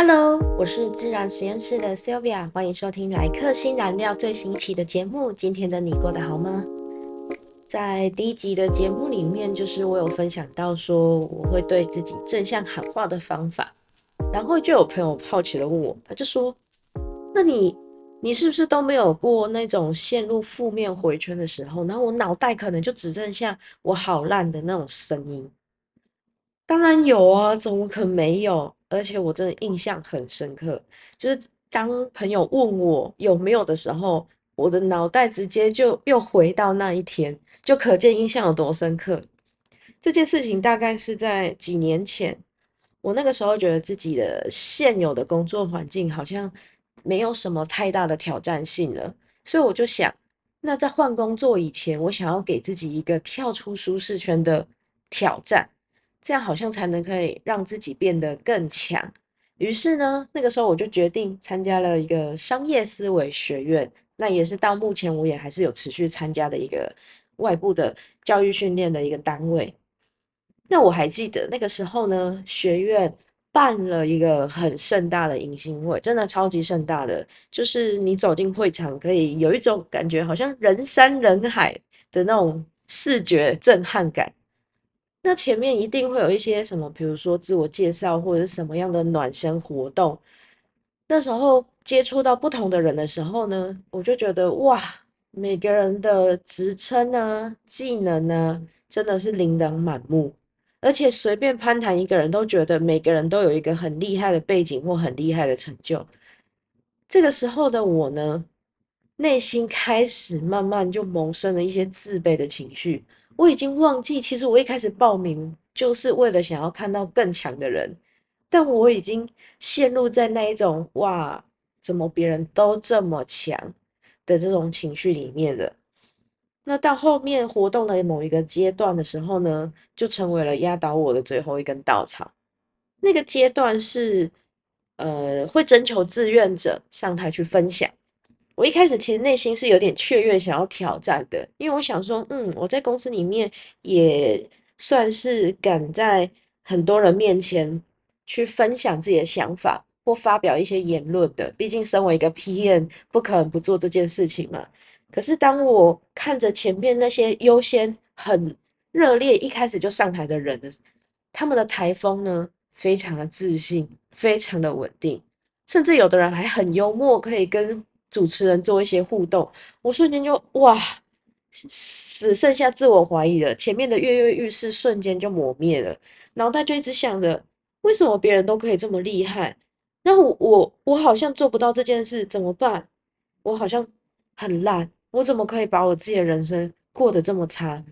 [0.00, 5.32] Hello，我是自然实验室的 Sylvia，欢迎收听来客新燃料最新一期的节目。
[5.32, 6.64] 今天的你过得好吗？
[7.66, 13.74] 在第一集的节目里面，就是我有分享到说我会对自己正向喊话的方法，
[14.32, 16.54] 然后就有朋友好奇的问我，他就说
[17.34, 17.74] ：“那你
[18.22, 21.84] 你是不是都没有过那种陷入负面回圈的时候？
[21.86, 25.50] 然后我脑袋可能就只剩下我好烂的那种声音。”
[26.64, 28.72] 当然有啊，怎么可能没有？
[28.88, 30.82] 而且我真的印象很深刻，
[31.16, 39.20] 就是当朋友问我有没有的时候，我的脑袋直接就又回到那一天，就可见印象有多深刻。
[40.00, 42.38] 这件事情大概是在几年前，
[43.00, 46.50] 我那个时候觉得自己的现有的工作环境好像
[47.02, 49.14] 没有什么太大的挑战性了，
[49.44, 50.14] 所以我就想，
[50.60, 54.66] 那在换工作以前，我想要给自己一个跳出舒适圈的
[55.10, 55.68] 挑战。
[56.28, 59.02] 这样好像才能可以让自己变得更强。
[59.56, 66.94] 于是呢，那个时候我就决定参加了一个商业思维学院，那也是到目前我也还是有持续参加的一个
[67.36, 69.72] 外部的教育训练的一个单位。
[70.68, 73.10] 那我还记得那个时候呢，学院
[73.50, 81.74] 办了一个很盛大的迎新会，真的超级盛大的，就是你走进会场，可以有一种感觉，好像人山人海
[82.12, 84.30] 的那种视觉震撼感。
[85.22, 90.18] 那前面一定会有一些什么，比如说自我介绍或者是什么样的暖身活动。
[91.08, 94.80] 那时候接触到不同的人的时候呢，我就觉得哇，
[95.30, 100.32] 每个人的职称啊、技能啊，真的是琳琅满目。
[100.80, 106.06] 而且随便攀谈一个人都觉得每个人都有一个很厉害的背景或很厉害的成就。
[107.08, 108.44] 这个时候的我呢，
[109.16, 113.04] 内心开始慢慢就萌生了一些自卑的情绪。
[113.38, 117.96] 我已经忘记，其实我一开始报名就是为了想要看到更强的人，
[118.50, 119.28] 但我已经
[119.60, 121.44] 陷入在那一种哇，
[121.80, 123.56] 怎么别人都这么强
[124.26, 125.72] 的这种情绪里面了。
[126.64, 132.28] 那到后面活动的某一个阶段的时候呢，就成为了压倒我的最后一根稻草。
[133.00, 134.28] 那个阶段是，
[134.96, 137.88] 呃，会征求志愿者上台去分享。
[138.58, 143.48] 我一开始其实内心是有点雀跃，想要挑战的，因为我想说，嗯，我在公司里面
[143.82, 144.44] 也
[144.78, 146.28] 算是敢在
[146.64, 147.80] 很多人面前
[148.26, 154.66] 去分享自己的想法或发表一些言论的，毕竟身为一个 PM，不可能不做这件事情嘛。
[155.12, 158.56] 可是当我看着前面那些优先很
[158.90, 160.68] 热烈一开始就上台的人的，
[161.32, 165.22] 他们的台风呢，非常的自信，非常的稳定，
[165.68, 167.84] 甚至有的人还很幽默，可以跟。
[168.10, 169.50] 主持人做一些互动，
[169.82, 170.78] 我瞬间就哇，
[171.50, 173.54] 只剩下自我怀疑了。
[173.54, 175.96] 前面的跃跃欲试瞬间就磨灭了，
[176.34, 177.44] 脑袋就一直想着，
[177.82, 179.56] 为什么别人都可以这么厉害，
[180.02, 182.88] 然后我我好像做不到这件事，怎么办？
[183.42, 183.86] 我好像
[184.36, 187.82] 很烂，我怎么可以把我自己的人生过得这么差？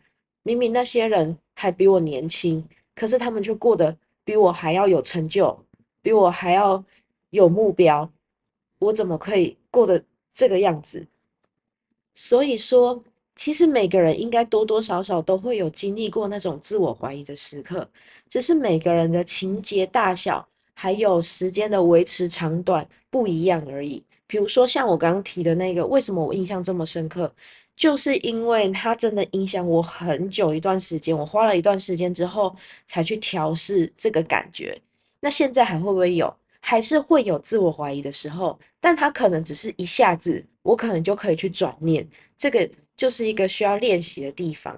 [0.42, 5.58] 明明那些人还比我年轻，可是他们却过得比我还要有成就，
[6.02, 6.82] 比我还要
[7.30, 8.10] 有目标，
[8.78, 9.56] 我怎么可以？
[9.76, 11.06] 过的这个样子，
[12.14, 13.04] 所以说，
[13.34, 17.86] 其实每个人应该多多少少都会有经历过那种自我怀疑的时刻，
[18.26, 24.02] 只是每个人的情节大小，还有时间的维持长短不一样而已。
[24.26, 27.30] 比如说，像我刚刚提的那个，为什么我印象这么深刻，
[27.76, 32.56] 就是因为它真的影响我很久一段时间，我花了一段时间之后
[32.86, 34.80] 才去调试这个感觉。
[35.20, 36.34] 那现在还会不会有？
[36.68, 42.04] 还是会有自我怀疑的时候，但他可能只是一下子，我可能就可以去转念，
[42.36, 44.76] 这个就是一个需要练习的地方。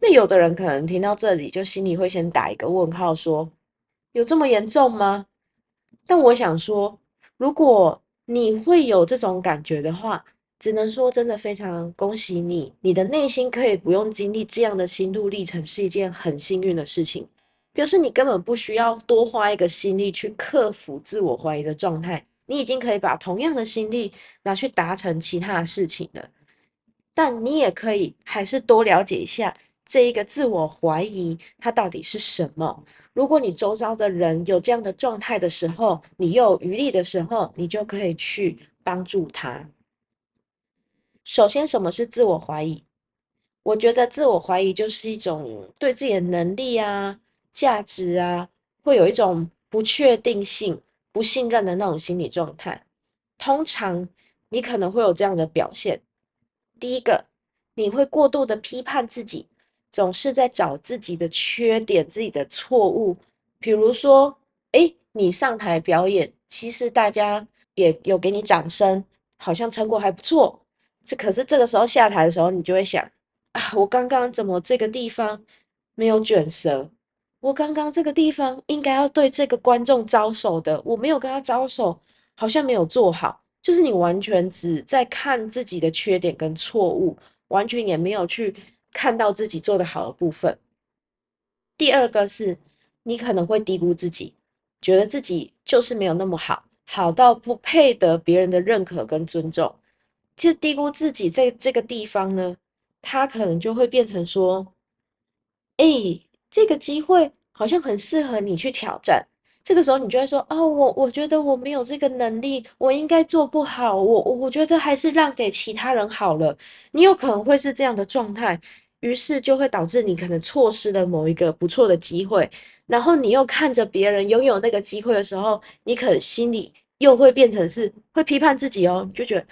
[0.00, 3.50] 那有的人可能听到这里，就心里会先打一个问号，说
[4.12, 5.26] 有这么严重吗？
[6.06, 6.96] 但我想说，
[7.36, 10.24] 如果你会有这种感觉的话，
[10.60, 17.26] 只能说真的非常恭喜你，你的内心可以不用经历这样的心路历程，是一件很幸运的事情。
[17.76, 24.10] 表示你根本不需要多花一个心力去克服自我怀疑的状态，你已经可以把同样的心力
[24.44, 26.26] 拿去达成其他的事情了。
[27.12, 29.54] 但你也可以还是多了解一下
[29.84, 32.82] 这一个自我怀疑它到底是什么。
[33.12, 39.68] 如果你周遭的人有这样的状态的时候，你又有余力的时候，你就可以去帮助他。
[41.24, 42.82] 首先，什么是自我怀疑？
[43.64, 47.20] 我觉得自我怀疑就是一种对自己的能力啊。
[47.56, 48.50] 价值啊，
[48.82, 50.78] 会有一种不确定性、
[51.10, 52.84] 不信任的那种心理状态。
[53.38, 54.06] 通常
[54.50, 56.02] 你可能会有这样的表现：
[56.78, 57.24] 第一个，
[57.74, 59.46] 你会过度的批判自己，
[59.90, 63.16] 总是在找自己的缺点、自己的错误。
[63.58, 64.36] 比如说，
[64.72, 69.02] 哎，你上台表演，其实大家也有给你掌声，
[69.38, 70.60] 好像成果还不错。
[71.02, 73.02] 这可是这个时候下台的时候，你就会想
[73.52, 75.42] 啊，我刚刚怎么这个地方
[75.94, 76.90] 没有卷舌？
[77.46, 81.96] 我刚刚这个地方应该要对这个观众招手的，我没有跟他招手，
[82.34, 83.40] 好像没有做好。
[83.62, 87.16] 就是你完全只在看自己的缺点跟错误，
[87.48, 88.52] 完全也没有去
[88.90, 90.58] 看到自己做的好的部分。
[91.78, 92.58] 第二个是，
[93.04, 94.34] 你可能会低估自己，
[94.80, 99.72] 觉得自己就是没有那么好，好到不配得别人的认可跟尊重。
[100.36, 102.56] 其实低估自己在这个地方呢，
[103.00, 104.66] 他可能就会变成说，
[105.76, 105.86] 哎，
[106.50, 109.26] 这个机会好像很适合你去挑战。
[109.64, 113.96] 这个时候，你就会说：“哦，我我觉得我没有这个能力，我应该做不好。
[113.96, 116.56] 我我我觉得还是让给其他人好了。”
[116.92, 118.60] 你有可能会是这样的状态，
[119.00, 122.48] 于是就会导致你可能错失了某一个不错的机会。
[122.86, 129.46] 然后你又看着别人拥有那个机会的时候，你可心里又会变成是会批判自己哦，你就觉得。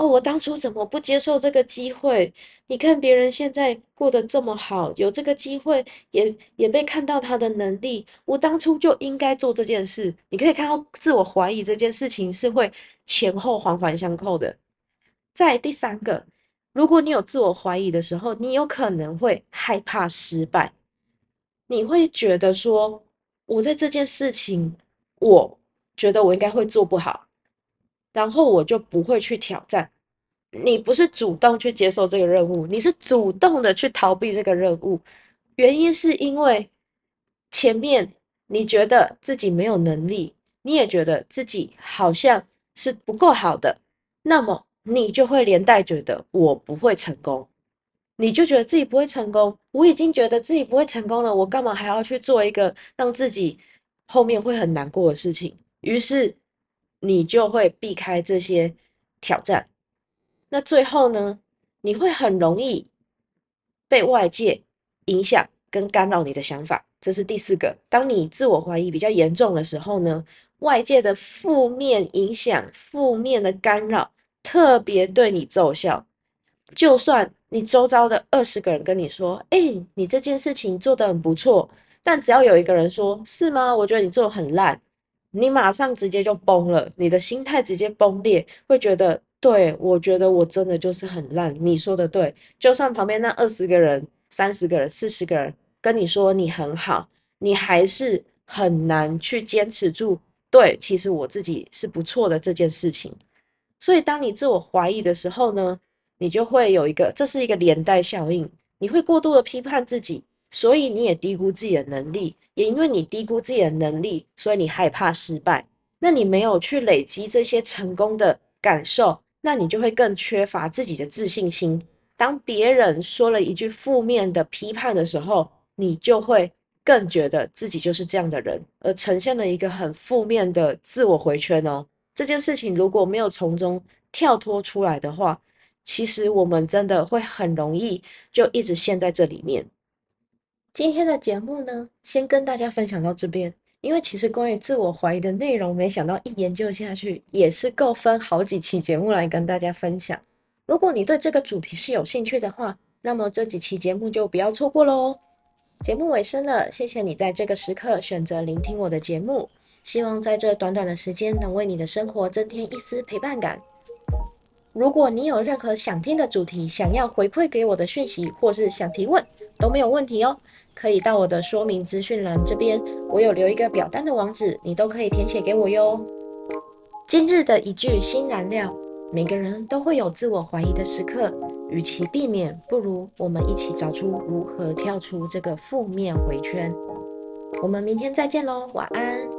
[0.00, 2.32] 哦，我当初怎么不接受这个机会？
[2.68, 10.14] 你看别人现在过得这么好，有这个机会，也也被看到他的能力，我当初就应该做这件事。
[10.30, 12.72] 你可以看到自我怀疑这件事情是会
[13.04, 14.56] 前后环环相扣的。
[15.34, 16.24] 在第三个，
[16.72, 20.72] 如果你有自我怀疑的时候，你有可能会害怕失败，
[21.66, 23.02] 你会觉得说，
[23.44, 24.74] 我在这件事情，
[25.18, 25.58] 我
[25.94, 27.26] 觉得我应该会做不好。
[28.12, 29.90] 然后我就不会去挑战。
[30.52, 34.98] 你不是主动去接受这个任务，你是主动的去逃避这个任务。
[35.54, 36.68] 原因是因为
[37.52, 38.12] 前面
[38.48, 43.78] 你觉得自己没有能力，你也觉得自己好像是不够好的，
[44.22, 47.46] 那么你就会连带觉得我不会成功，
[48.16, 49.56] 你就觉得自己不会成功。
[49.70, 53.56] 我已经觉得自己不会成功了，我干嘛还要去做一个让自己
[54.08, 55.56] 后面会很难过的事情？
[55.82, 56.34] 于是。
[57.00, 58.74] 你就会避开这些
[59.20, 59.68] 挑战，
[60.50, 61.38] 那最后呢？
[61.82, 62.86] 你会很容易
[63.88, 64.60] 被外界
[65.06, 67.74] 影响跟干扰你的想法，这是第四个。
[67.88, 70.22] 当你自我怀疑比较严重的时候呢，
[70.58, 74.10] 外界的负面影响、负面的干扰
[74.42, 76.04] 特别对你奏效。
[76.74, 79.58] 就算你周遭的二十个人跟你说：“哎，
[79.94, 81.66] 你这件事情做得很不错。”
[82.04, 83.74] 但只要有一个人说：“是吗？
[83.74, 84.78] 我觉得你做的很烂。”
[85.30, 91.54] 你马上直接就崩了，你的心态直接崩裂，会觉得，对我觉得我真的就是很烂。
[91.58, 100.18] 你说的对，就算旁边那二十个人、三十个人、四十个人跟你说你很好，你还是很难去坚持住。
[100.50, 103.14] 对，其实我自己是不错的这件事情。
[103.78, 105.78] 所以，当你自我怀疑的时候呢，
[106.18, 110.24] 你就会有一个，这是一个连带效应，你会过度的批判自己。
[110.50, 115.66] 所以你也低估自己的能力，也因为你低估自己的能力，所以你害怕失败。
[115.98, 121.80] 那你没有去累积这些成功的感受，那你就会更缺乏自己的自信心。
[122.16, 126.50] 当别人说了一句负面的批判的时候，你就会
[126.84, 131.86] 更觉得自己就是这样的人，而呈现了一个很负面的自我回圈哦。
[132.14, 135.40] 这件事情如果没有从中跳脱出来的话，
[135.84, 138.02] 其实我们真的会很容易
[138.32, 139.64] 就一直陷在这里面。
[140.72, 143.52] 今天的节目呢，先跟大家分享到这边。
[143.80, 150.18] 因为其实关于自我怀疑的内容，没想到一研究下去，也是够分好几期节目来跟大家分享。
[150.66, 155.18] 如果你对这个主题是有兴趣的话，那么这几期节目就不要错过喽。
[155.82, 159.48] 节目尾声了，谢谢你在这个时刻选择聆听我的节目，
[159.82, 163.60] 希望在这短短的时间能为你的生活增添一丝陪伴感。
[164.72, 169.24] 如果你有任何想听的主题，想要回馈给我的讯息，或是想提问，
[169.58, 170.38] 都没有问题哦。
[170.74, 176.00] 可以到我的说明资讯栏这边，我有留一个表单的网址，你都可以填写给我哟。
[177.06, 178.74] 今日的一句新燃料：
[179.12, 181.32] 每个人都会有自我怀疑的时刻，
[181.68, 186.74] 与其避免，不如我们一起找出如何跳出这个负面回圈。
[187.62, 189.29] 我们明天再见喽，晚安。